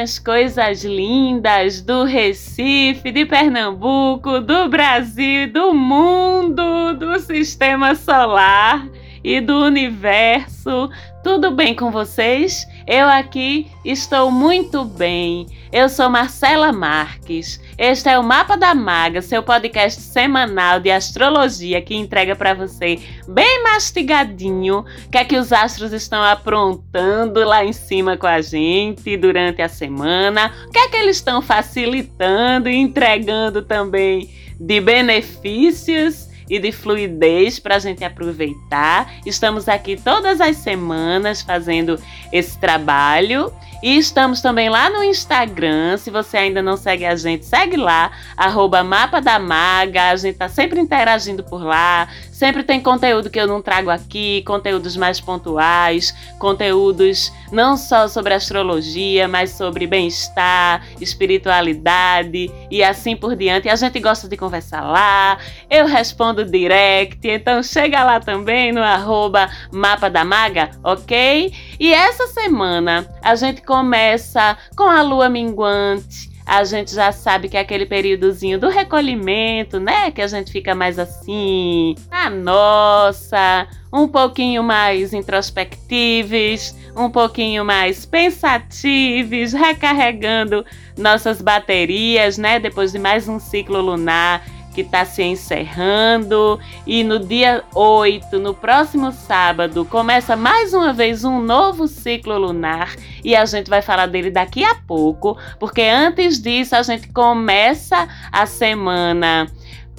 [0.00, 8.88] Minhas coisas lindas do Recife, de Pernambuco, do Brasil, do mundo, do sistema solar
[9.22, 10.88] e do universo.
[11.22, 12.66] Tudo bem com vocês?
[12.90, 15.46] Eu aqui estou muito bem.
[15.72, 17.60] Eu sou Marcela Marques.
[17.78, 22.98] Este é o Mapa da Maga, seu podcast semanal de astrologia que entrega para você
[23.28, 28.40] bem mastigadinho o que é que os astros estão aprontando lá em cima com a
[28.40, 34.28] gente durante a semana, o que é que eles estão facilitando e entregando também
[34.58, 39.14] de benefícios e de fluidez para a gente aproveitar.
[39.24, 41.98] Estamos aqui todas as semanas fazendo
[42.32, 43.52] esse trabalho.
[43.82, 45.96] E estamos também lá no Instagram.
[45.96, 50.10] Se você ainda não segue a gente, segue lá, arroba Mapa da Maga.
[50.10, 52.08] A gente tá sempre interagindo por lá.
[52.30, 58.32] Sempre tem conteúdo que eu não trago aqui, conteúdos mais pontuais, conteúdos não só sobre
[58.32, 63.68] astrologia, mas sobre bem-estar, espiritualidade e assim por diante.
[63.68, 65.36] A gente gosta de conversar lá.
[65.68, 71.52] Eu respondo direct, então chega lá também no arroba Mapa da Maga, ok?
[71.80, 77.56] E essa semana a gente começa com a lua minguante a gente já sabe que
[77.56, 80.10] é aquele períodozinho do recolhimento, né?
[80.10, 88.04] Que a gente fica mais assim, a nossa, um pouquinho mais introspectivos, um pouquinho mais
[88.04, 90.66] pensativos, recarregando
[90.98, 92.58] nossas baterias, né?
[92.58, 94.44] Depois de mais um ciclo lunar
[94.80, 96.58] que está se encerrando.
[96.86, 102.94] E no dia 8, no próximo sábado, começa mais uma vez um novo ciclo lunar.
[103.22, 108.08] E a gente vai falar dele daqui a pouco, porque antes disso a gente começa
[108.32, 109.46] a semana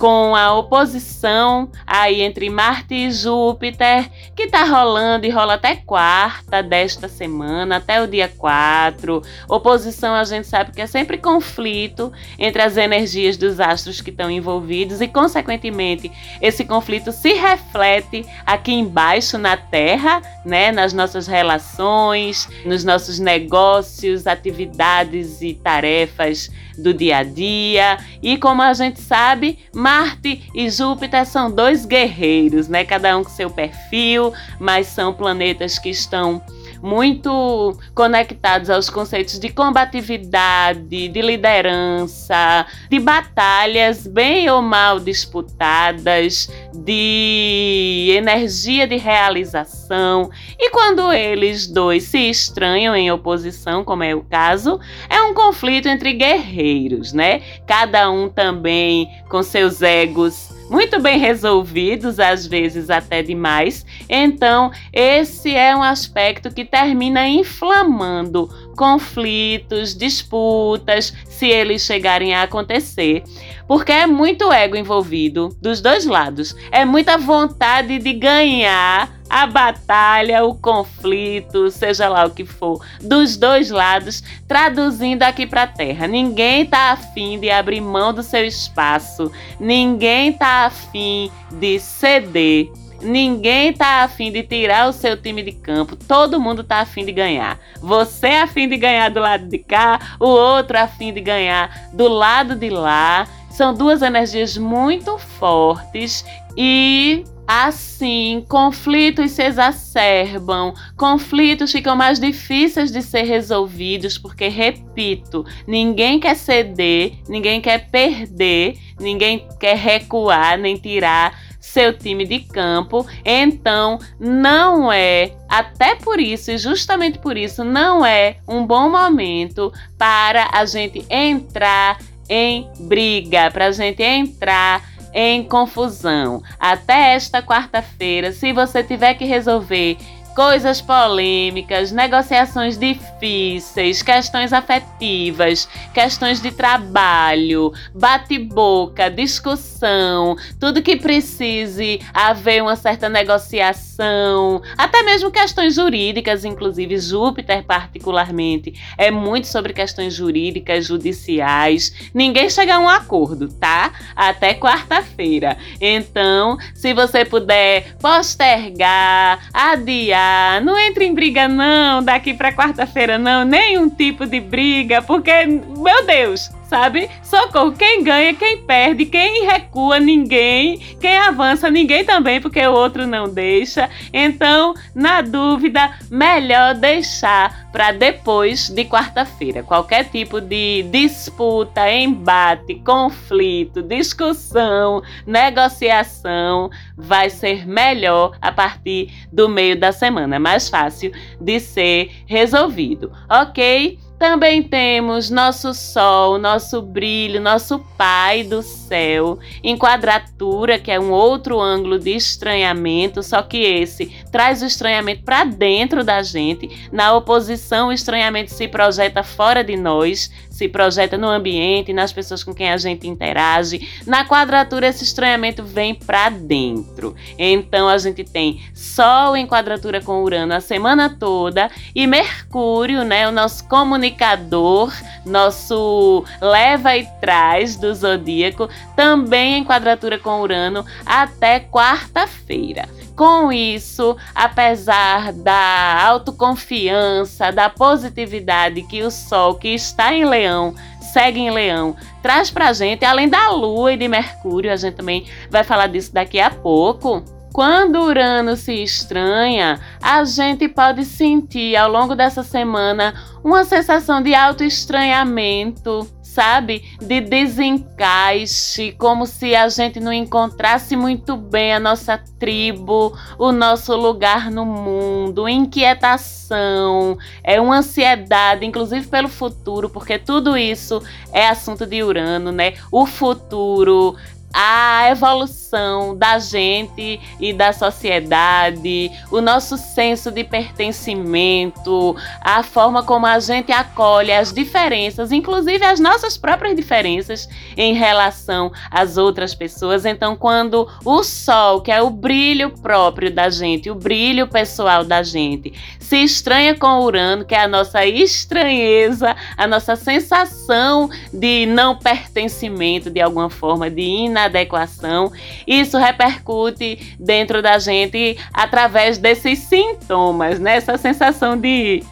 [0.01, 6.63] com a oposição aí entre Marte e Júpiter, que tá rolando e rola até quarta
[6.63, 9.21] desta semana, até o dia 4.
[9.47, 14.31] Oposição a gente sabe que é sempre conflito entre as energias dos astros que estão
[14.31, 22.49] envolvidos e, consequentemente, esse conflito se reflete aqui embaixo na Terra, né, nas nossas relações,
[22.65, 27.97] nos nossos negócios, atividades e tarefas do dia a dia.
[28.21, 32.83] E como a gente sabe, Marte e Júpiter são dois guerreiros, né?
[32.83, 36.41] Cada um com seu perfil, mas são planetas que estão
[36.81, 48.13] muito conectados aos conceitos de combatividade, de liderança, de batalhas bem ou mal disputadas, de
[48.15, 50.29] energia de realização.
[50.57, 54.79] E quando eles dois se estranham em oposição, como é o caso,
[55.09, 57.41] é um conflito entre guerreiros, né?
[57.65, 63.85] Cada um também com seus egos muito bem resolvidos, às vezes até demais.
[64.07, 73.23] Então, esse é um aspecto que termina inflamando conflitos, disputas, se eles chegarem a acontecer.
[73.67, 76.55] Porque é muito ego envolvido dos dois lados.
[76.71, 83.37] É muita vontade de ganhar a batalha, o conflito, seja lá o que for, dos
[83.37, 86.05] dois lados, traduzindo aqui para a Terra.
[86.05, 92.69] Ninguém tá afim de abrir mão do seu espaço, ninguém tá afim de ceder.
[93.01, 95.95] Ninguém tá afim de tirar o seu time de campo.
[95.95, 97.59] Todo mundo tá afim de ganhar.
[97.81, 101.89] Você é afim de ganhar do lado de cá, o outro é afim de ganhar
[101.93, 103.27] do lado de lá.
[103.49, 106.23] São duas energias muito fortes
[106.55, 107.23] e
[107.53, 116.35] Assim, conflitos se exacerbam, conflitos ficam mais difíceis de ser resolvidos, porque, repito, ninguém quer
[116.35, 123.05] ceder, ninguém quer perder, ninguém quer recuar nem tirar seu time de campo.
[123.23, 129.71] Então, não é, até por isso, e justamente por isso, não é um bom momento
[129.97, 136.41] para a gente entrar em briga, para a gente entrar em confusão.
[136.59, 139.97] Até esta quarta-feira, se você tiver que resolver
[140.35, 152.61] coisas polêmicas, negociações difíceis, questões afetivas, questões de trabalho, bate-boca, discussão, tudo que precise haver
[152.61, 160.85] uma certa negociação, até mesmo questões jurídicas, inclusive Júpiter particularmente, é muito sobre questões jurídicas,
[160.85, 161.93] judiciais.
[162.13, 163.91] Ninguém chega a um acordo, tá?
[164.15, 165.57] Até quarta-feira.
[165.79, 170.20] Então, se você puder postergar, adiar
[170.63, 176.05] não entre em briga não, daqui para quarta-feira não, nenhum tipo de briga, porque, meu
[176.05, 177.09] Deus, sabe?
[177.21, 183.05] Socorro, quem ganha, quem perde, quem recua, ninguém, quem avança, ninguém também, porque o outro
[183.05, 183.89] não deixa.
[184.13, 189.63] Então, na dúvida, melhor deixar para depois de quarta-feira.
[189.63, 199.77] Qualquer tipo de disputa, embate, conflito, discussão, negociação vai ser melhor a partir do meio
[199.77, 203.99] da semana, é mais fácil de ser resolvido, ok?
[204.21, 211.09] Também temos nosso Sol, nosso brilho, nosso Pai do céu, em quadratura, que é um
[211.09, 216.89] outro ângulo de estranhamento, só que esse traz o estranhamento para dentro da gente.
[216.91, 222.43] Na oposição, o estranhamento se projeta fora de nós, se projeta no ambiente, nas pessoas
[222.43, 223.87] com quem a gente interage.
[224.05, 227.15] Na quadratura, esse estranhamento vem para dentro.
[227.37, 233.27] Então, a gente tem Sol em quadratura com Urano a semana toda e Mercúrio, né,
[233.27, 234.93] o nosso comunicador,
[235.25, 242.87] nosso leva e traz do zodíaco, também em quadratura com Urano até quarta-feira.
[243.21, 250.73] Com isso, apesar da autoconfiança, da positividade que o Sol, que está em Leão,
[251.13, 255.27] segue em Leão, traz pra gente, além da Lua e de Mercúrio, a gente também
[255.51, 257.23] vai falar disso daqui a pouco.
[257.53, 264.33] Quando Urano se estranha, a gente pode sentir ao longo dessa semana uma sensação de
[264.33, 266.83] auto-estranhamento, sabe?
[267.01, 273.95] De desencaixe, como se a gente não encontrasse muito bem a nossa tribo, o nosso
[273.97, 281.85] lugar no mundo, inquietação, é uma ansiedade, inclusive pelo futuro, porque tudo isso é assunto
[281.85, 282.75] de Urano, né?
[282.89, 284.15] O futuro,
[284.53, 293.25] a evolução da gente e da sociedade, o nosso senso de pertencimento, a forma como
[293.25, 300.05] a gente acolhe as diferenças, inclusive as nossas próprias diferenças em relação às outras pessoas.
[300.05, 305.23] Então, quando o sol, que é o brilho próprio da gente, o brilho pessoal da
[305.23, 311.95] gente, se estranha com Urano, que é a nossa estranheza, a nossa sensação de não
[311.95, 315.31] pertencimento de alguma forma, de ina inadequação,
[315.67, 320.77] isso repercute dentro da gente através desses sintomas, né?
[320.77, 322.03] Essa sensação de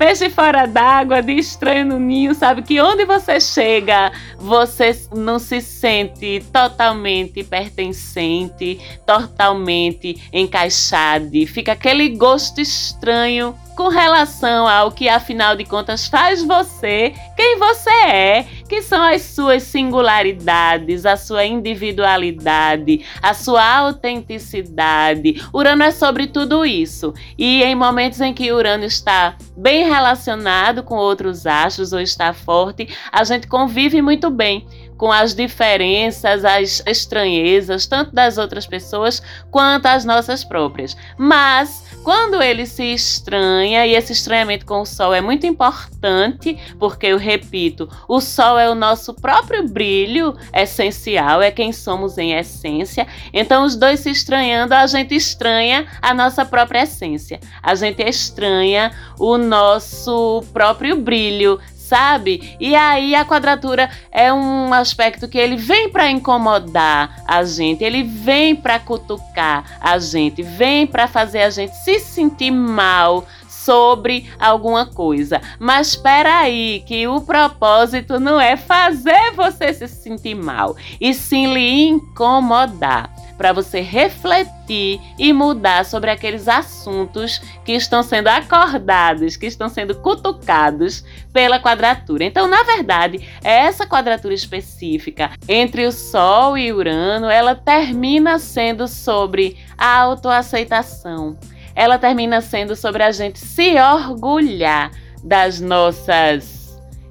[0.00, 2.62] peixe fora d'água, de estranho no ninho, sabe?
[2.62, 11.46] Que onde você chega, você não se sente totalmente pertencente, totalmente encaixado.
[11.46, 17.90] Fica aquele gosto estranho com relação ao que afinal de contas faz você quem você
[17.90, 25.44] é, que são as suas singularidades, a sua individualidade, a sua autenticidade.
[25.52, 27.12] Urano é sobre tudo isso.
[27.36, 32.88] E em momentos em que Urano está bem relacionado com outros astros ou está forte,
[33.10, 34.64] a gente convive muito bem
[35.00, 40.94] com as diferenças, as estranhezas, tanto das outras pessoas quanto as nossas próprias.
[41.16, 47.06] Mas quando ele se estranha, e esse estranhamento com o Sol é muito importante, porque
[47.06, 53.06] eu repito, o Sol é o nosso próprio brilho essencial, é quem somos em essência.
[53.32, 58.90] Então, os dois se estranhando, a gente estranha a nossa própria essência, a gente estranha
[59.18, 61.58] o nosso próprio brilho,
[61.90, 62.56] sabe?
[62.60, 68.04] E aí a quadratura é um aspecto que ele vem para incomodar a gente, ele
[68.04, 74.86] vem para cutucar a gente, vem para fazer a gente se sentir mal sobre alguma
[74.86, 75.40] coisa.
[75.58, 81.52] Mas espera aí, que o propósito não é fazer você se sentir mal, e sim
[81.52, 89.46] lhe incomodar para você refletir e mudar sobre aqueles assuntos que estão sendo acordados, que
[89.46, 92.24] estão sendo cutucados pela quadratura.
[92.24, 99.56] Então, na verdade, essa quadratura específica entre o Sol e Urano, ela termina sendo sobre
[99.76, 101.36] a autoaceitação.
[101.74, 104.90] Ela termina sendo sobre a gente se orgulhar
[105.22, 106.59] das nossas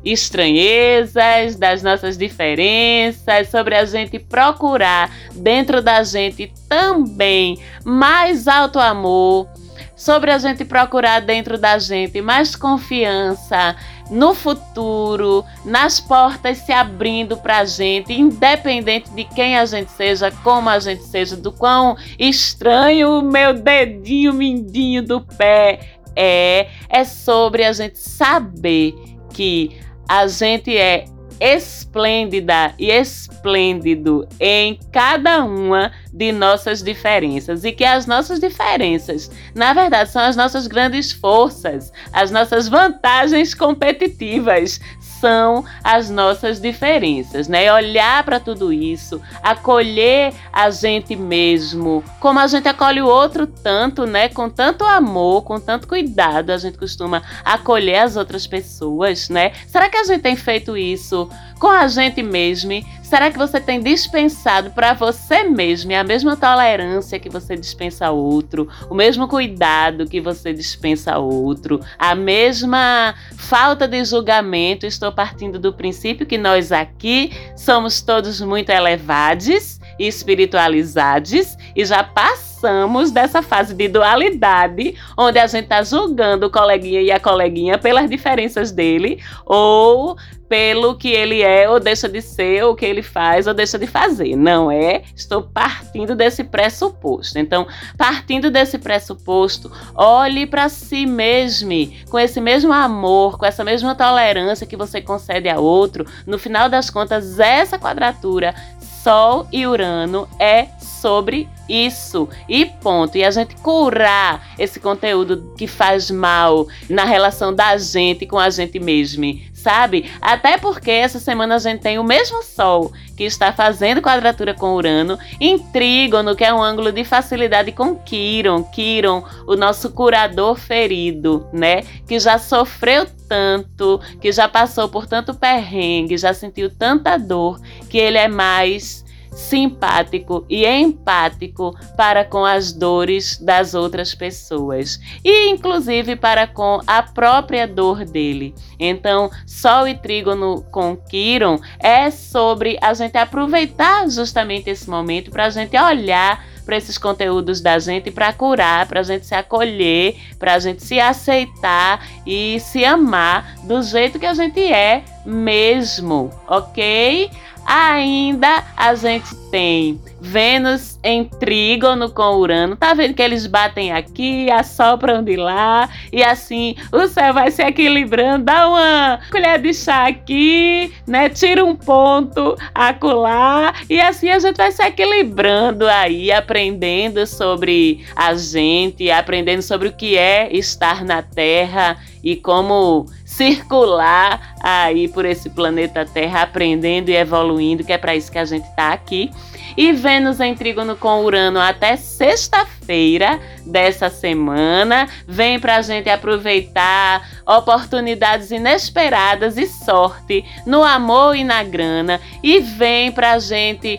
[0.04, 9.48] estranhezas, das nossas diferenças, sobre a gente procurar dentro da gente também mais alto amor,
[9.96, 13.76] sobre a gente procurar dentro da gente mais confiança
[14.10, 20.32] no futuro, nas portas se abrindo para a gente, independente de quem a gente seja,
[20.44, 25.80] como a gente seja, do quão estranho o meu dedinho mindinho do pé
[26.16, 28.96] é, é sobre a gente saber
[29.32, 29.78] que
[30.10, 31.06] a gente é
[31.40, 37.64] esplêndida e esplêndido em cada uma de nossas diferenças.
[37.64, 43.54] E que as nossas diferenças, na verdade, são as nossas grandes forças, as nossas vantagens
[43.54, 44.82] competitivas,
[45.20, 47.72] são as nossas diferenças, né?
[47.74, 54.06] Olhar para tudo isso, acolher a gente mesmo, como a gente acolhe o outro tanto,
[54.06, 54.30] né?
[54.30, 59.52] Com tanto amor, com tanto cuidado, a gente costuma acolher as outras pessoas, né?
[59.68, 62.72] Será que a gente tem feito isso com a gente mesmo?
[63.04, 68.12] Será que você tem dispensado para você mesmo a mesma tolerância que você dispensa a
[68.12, 74.86] outro, o mesmo cuidado que você dispensa a outro, a mesma falta de julgamento?
[74.86, 82.04] Estou partindo do princípio que nós aqui somos todos muito elevados e espiritualizados e já
[82.04, 87.78] passamos dessa fase de dualidade, onde a gente está julgando o coleguinha e a coleguinha
[87.78, 90.16] pelas diferenças dele, ou
[90.50, 93.78] pelo que ele é ou deixa de ser, ou o que ele faz ou deixa
[93.78, 94.36] de fazer.
[94.36, 95.04] Não é?
[95.16, 97.38] Estou partindo desse pressuposto.
[97.38, 101.70] Então, partindo desse pressuposto, olhe para si mesmo
[102.10, 106.06] com esse mesmo amor, com essa mesma tolerância que você concede a outro.
[106.26, 108.56] No final das contas, essa quadratura
[109.04, 110.68] Sol e Urano é
[111.02, 113.18] sobre isso e ponto.
[113.18, 118.50] E a gente curar esse conteúdo que faz mal na relação da gente com a
[118.50, 120.10] gente mesmo, sabe?
[120.22, 124.76] Até porque essa semana a gente tem o mesmo Sol que está fazendo quadratura com
[124.76, 128.64] Urano em Trígono, que é um ângulo de facilidade com Quiron.
[128.64, 131.84] Quiron, o nosso curador ferido, né?
[132.08, 137.98] Que já sofreu tanto, que já passou por tanto perrengue, já sentiu tanta dor, que
[137.98, 146.16] ele é mais simpático e empático para com as dores das outras pessoas e inclusive
[146.16, 148.54] para com a própria dor dele.
[148.80, 155.46] Então, Sol e Trígono com Quiron é sobre a gente aproveitar justamente esse momento para
[155.46, 160.16] a gente olhar para esses conteúdos da gente para curar, para a gente se acolher,
[160.38, 166.30] para a gente se aceitar e se amar do jeito que a gente é mesmo,
[166.48, 167.32] ok?
[167.70, 172.76] Ainda a gente tem Vênus em trígono com Urano.
[172.76, 177.62] Tá vendo que eles batem aqui, assopram de lá, e assim o céu vai se
[177.62, 178.46] equilibrando.
[178.46, 181.30] Dá uma colher de chá aqui, né?
[181.30, 188.34] Tira um ponto acolá, e assim a gente vai se equilibrando aí, aprendendo sobre a
[188.34, 193.06] gente, aprendendo sobre o que é estar na Terra e como
[193.40, 198.44] circular aí por esse planeta Terra, aprendendo e evoluindo, que é para isso que a
[198.44, 199.32] gente está aqui.
[199.78, 205.08] E Vênus em trígono com Urano até sexta-feira dessa semana.
[205.26, 212.20] Vem para a gente aproveitar oportunidades inesperadas e sorte no amor e na grana.
[212.44, 213.98] E vem para a gente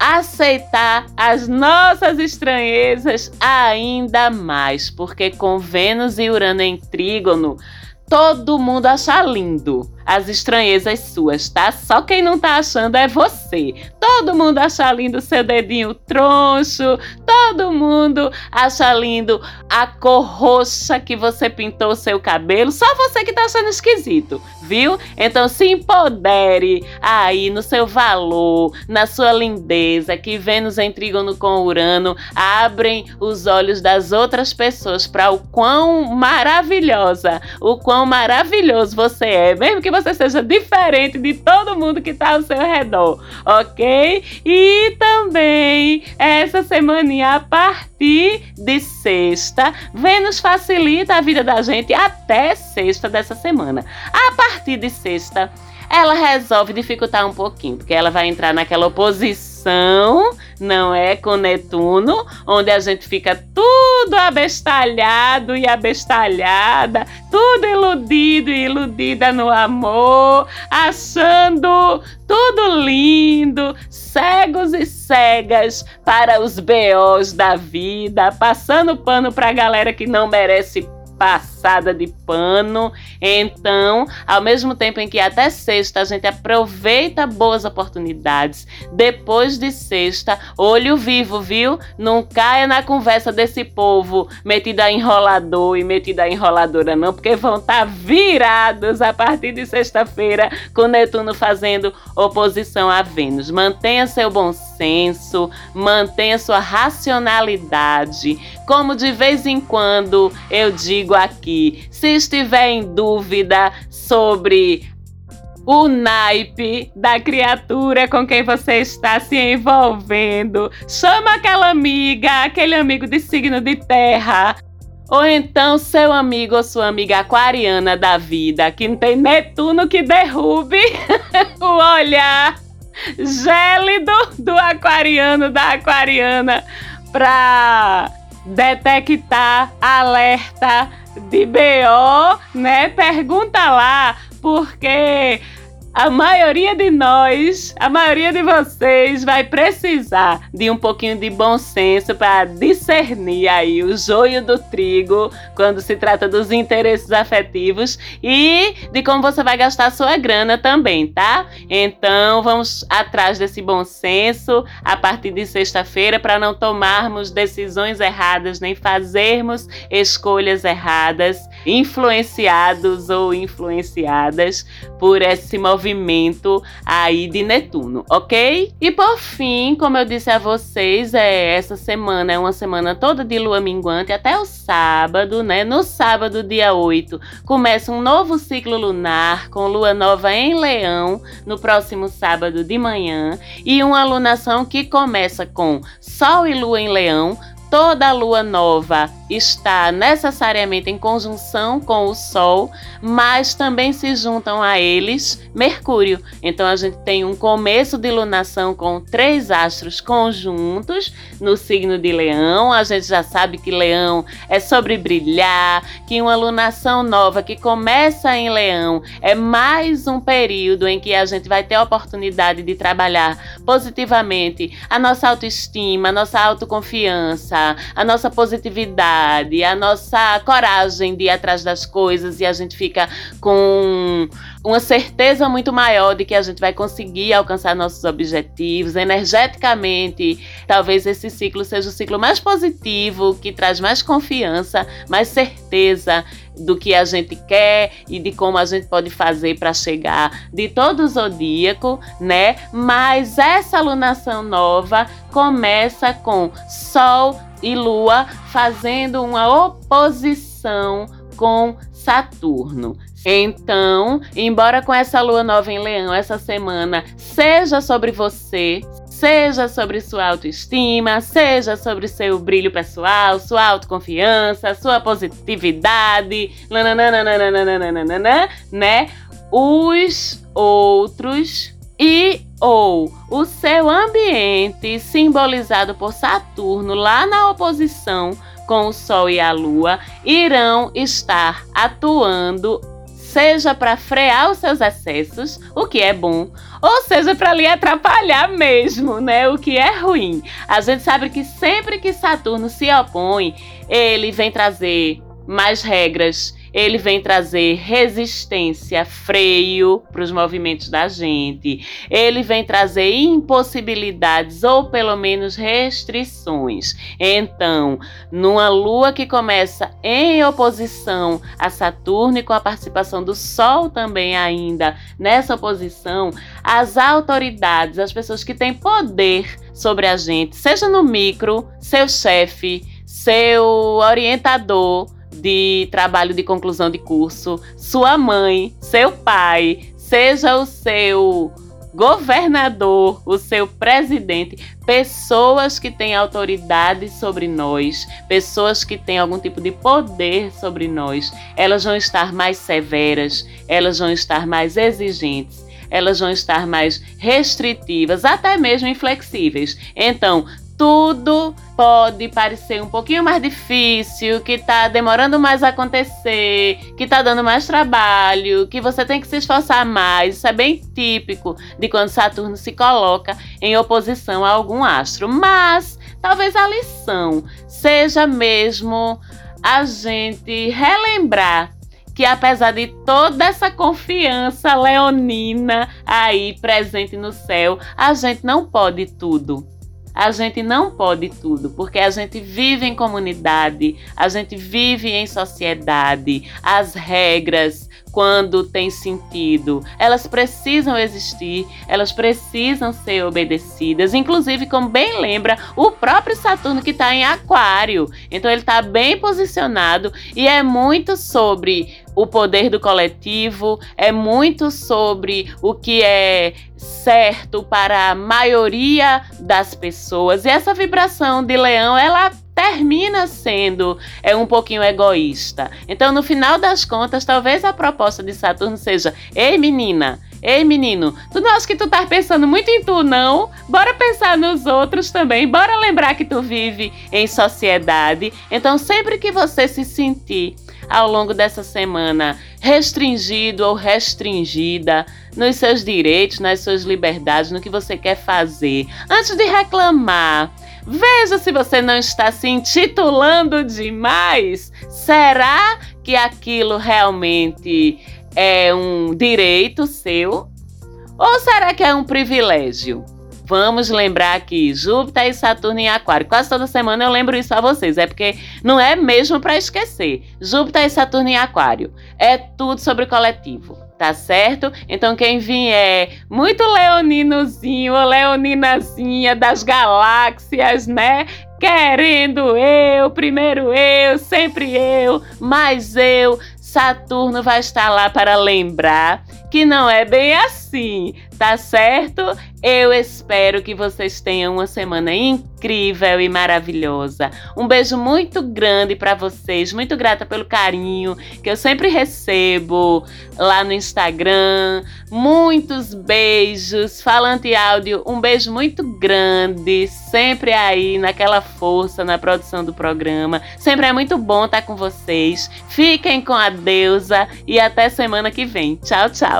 [0.00, 7.56] aceitar as nossas estranhezas ainda mais, porque com Vênus e Urano em trígono,
[8.10, 11.70] todo mundo acha lindo as estranhezas suas, tá?
[11.70, 13.74] Só quem não tá achando é você.
[14.00, 21.14] Todo mundo acha lindo seu dedinho troncho, todo mundo acha lindo a cor roxa que
[21.14, 24.98] você pintou o seu cabelo, só você que tá achando esquisito, viu?
[25.16, 31.62] Então se empodere aí no seu valor, na sua lindeza, que Vênus em trígono com
[31.62, 39.26] Urano abrem os olhos das outras pessoas para o quão maravilhosa, o quão maravilhoso você
[39.26, 43.22] é, mesmo que você você seja diferente de todo mundo que está ao seu redor,
[43.44, 44.24] ok?
[44.44, 52.54] E também essa semaninha a partir de sexta, Vênus facilita a vida da gente até
[52.54, 53.84] sexta dessa semana.
[54.12, 55.50] A partir de sexta,
[55.90, 60.30] ela resolve dificultar um pouquinho, porque ela vai entrar naquela oposição,
[60.60, 61.16] não é?
[61.16, 69.50] Com Netuno, onde a gente fica tudo abestalhado e abestalhada, tudo iludido e iludida no
[69.50, 79.48] amor, achando tudo lindo, cegos e cegas para os BOs da vida, passando pano para
[79.48, 80.88] a galera que não merece
[81.20, 82.90] passada de pano.
[83.20, 89.70] Então, ao mesmo tempo em que até sexta a gente aproveita boas oportunidades, depois de
[89.70, 91.78] sexta, olho vivo, viu?
[91.98, 97.36] Não caia na conversa desse povo metido a enrolador e metido a enroladora, não, porque
[97.36, 103.50] vão estar tá virados a partir de sexta-feira com Netuno fazendo oposição a Vênus.
[103.50, 104.69] Mantenha seu bom senso,
[105.74, 108.38] mantenha sua racionalidade.
[108.66, 114.88] Como de vez em quando eu digo aqui, se estiver em dúvida sobre
[115.66, 123.06] o naipe da criatura com quem você está se envolvendo, chama aquela amiga, aquele amigo
[123.06, 124.56] de signo de terra
[125.10, 130.02] Ou então seu amigo ou sua amiga aquariana da vida, que não tem Netuno que
[130.02, 130.80] derrube
[131.60, 132.59] o olhar
[133.18, 136.64] gélido do aquariano, da aquariana,
[137.12, 138.10] para
[138.46, 140.90] detectar alerta
[141.30, 142.88] de BO, né?
[142.88, 145.40] Pergunta lá, porque
[145.92, 151.58] a maioria de nós, a maioria de vocês vai precisar de um pouquinho de bom
[151.58, 158.74] senso para discernir aí o joio do trigo quando se trata dos interesses afetivos e
[158.92, 161.46] de como você vai gastar sua grana também, tá?
[161.68, 168.60] Então vamos atrás desse bom senso a partir de sexta-feira para não tomarmos decisões erradas
[168.60, 174.66] nem fazermos escolhas erradas, influenciados ou influenciadas
[174.98, 178.72] por esse movimento aí de Netuno, ok?
[178.80, 183.24] E por fim, como eu disse a vocês, é, essa semana é uma semana toda
[183.24, 185.64] de lua minguante até o sábado, né?
[185.64, 191.58] No sábado, dia 8, começa um novo ciclo lunar com lua nova em Leão no
[191.58, 197.38] próximo sábado de manhã e uma alunação que começa com Sol e Lua em Leão
[197.70, 202.68] toda lua nova está necessariamente em conjunção com o Sol,
[203.00, 206.20] mas também se juntam a eles Mercúrio.
[206.42, 212.10] Então a gente tem um começo de lunação com três astros conjuntos no signo de
[212.10, 212.72] Leão.
[212.72, 218.36] A gente já sabe que Leão é sobre brilhar, que uma lunação nova que começa
[218.36, 222.74] em Leão é mais um período em que a gente vai ter a oportunidade de
[222.74, 227.59] trabalhar positivamente a nossa autoestima, a nossa autoconfiança
[227.94, 233.08] a nossa positividade, a nossa coragem de ir atrás das coisas e a gente fica
[233.40, 234.28] com
[234.64, 240.38] uma certeza muito maior de que a gente vai conseguir alcançar nossos objetivos energeticamente.
[240.66, 246.24] Talvez esse ciclo seja o ciclo mais positivo, que traz mais confiança, mais certeza
[246.58, 250.68] do que a gente quer e de como a gente pode fazer para chegar de
[250.68, 252.56] todo o zodíaco, né?
[252.72, 262.96] Mas essa alunação nova começa com Sol e Lua fazendo uma oposição com Saturno.
[263.24, 270.00] Então, embora com essa lua nova em Leão essa semana seja sobre você, seja sobre
[270.00, 279.10] sua autoestima, seja sobre seu brilho pessoal, sua autoconfiança, sua positividade, nananana, né?
[279.52, 288.92] Os outros e ou o seu ambiente, simbolizado por Saturno lá na oposição com o
[288.92, 292.80] Sol e a Lua, irão estar atuando
[293.30, 296.50] seja para frear os seus excessos, o que é bom,
[296.82, 299.48] ou seja para lhe atrapalhar mesmo, né?
[299.48, 300.42] O que é ruim.
[300.66, 303.54] A gente sabe que sempre que Saturno se opõe,
[303.88, 311.86] ele vem trazer mais regras, ele vem trazer resistência, freio para os movimentos da gente.
[312.10, 316.94] Ele vem trazer impossibilidades ou pelo menos restrições.
[317.18, 317.98] Então,
[318.30, 324.36] numa lua que começa em oposição a Saturno e com a participação do Sol também
[324.36, 326.30] ainda nessa oposição,
[326.62, 332.84] as autoridades, as pessoas que têm poder sobre a gente, seja no micro, seu chefe,
[333.06, 341.52] seu orientador, de trabalho de conclusão de curso, sua mãe, seu pai, seja o seu
[341.94, 349.60] governador, o seu presidente, pessoas que têm autoridade sobre nós, pessoas que têm algum tipo
[349.60, 355.68] de poder sobre nós, elas vão estar mais severas, elas vão estar mais exigentes.
[355.92, 359.76] Elas vão estar mais restritivas, até mesmo inflexíveis.
[359.96, 360.46] Então,
[360.80, 367.20] tudo pode parecer um pouquinho mais difícil, que tá demorando mais a acontecer, que tá
[367.20, 370.38] dando mais trabalho, que você tem que se esforçar mais.
[370.38, 375.28] Isso é bem típico de quando Saturno se coloca em oposição a algum astro.
[375.28, 379.20] Mas talvez a lição seja mesmo
[379.62, 381.74] a gente relembrar
[382.14, 389.04] que apesar de toda essa confiança leonina aí presente no céu, a gente não pode
[389.04, 389.78] tudo.
[390.20, 395.26] A gente não pode tudo, porque a gente vive em comunidade, a gente vive em
[395.26, 396.46] sociedade.
[396.62, 404.12] As regras, quando tem sentido, elas precisam existir, elas precisam ser obedecidas.
[404.12, 408.06] Inclusive, como bem lembra, o próprio Saturno que está em Aquário.
[408.30, 414.70] Então, ele está bem posicionado e é muito sobre o poder do coletivo, é muito
[414.70, 420.44] sobre o que é certo para a maioria das pessoas.
[420.44, 425.70] E essa vibração de leão, ela termina sendo é um pouquinho egoísta.
[425.88, 431.14] Então, no final das contas, talvez a proposta de Saturno seja: "Ei, menina, Ei, menino,
[431.32, 433.50] tu não acha que tu tá pensando muito em tu, não?
[433.68, 435.46] Bora pensar nos outros também.
[435.46, 438.32] Bora lembrar que tu vive em sociedade.
[438.50, 440.56] Então, sempre que você se sentir
[440.88, 447.70] ao longo dessa semana restringido ou restringida nos seus direitos, nas suas liberdades, no que
[447.70, 450.52] você quer fazer, antes de reclamar,
[450.86, 454.72] Veja se você não está se intitulando demais.
[454.88, 457.98] Será que aquilo realmente
[458.34, 460.48] é um direito seu?
[461.18, 463.04] Ou será que é um privilégio?
[463.44, 466.26] Vamos lembrar que Júpiter e Saturno em Aquário.
[466.26, 467.98] Quase toda semana eu lembro isso a vocês.
[467.98, 470.22] É porque não é mesmo para esquecer.
[470.40, 471.92] Júpiter e Saturno em Aquário.
[472.16, 474.72] É tudo sobre coletivo tá certo?
[474.88, 481.26] Então quem vier muito leoninozinho ou leoninazinha das galáxias, né?
[481.60, 489.64] Querendo eu, primeiro eu, sempre eu, mais eu, Saturno vai estar lá para lembrar que
[489.64, 492.22] não é bem assim, tá certo?
[492.62, 497.30] Eu espero que vocês tenham uma semana incrível e maravilhosa.
[497.56, 503.04] Um beijo muito grande para vocês, muito grata pelo carinho que eu sempre recebo
[503.38, 504.84] lá no Instagram.
[505.10, 512.74] Muitos beijos, falante áudio, um beijo muito grande, sempre aí naquela força na produção do
[512.74, 513.40] programa.
[513.58, 515.50] Sempre é muito bom estar com vocês.
[515.68, 518.76] Fiquem com a deusa e até semana que vem.
[518.76, 519.39] Tchau, tchau.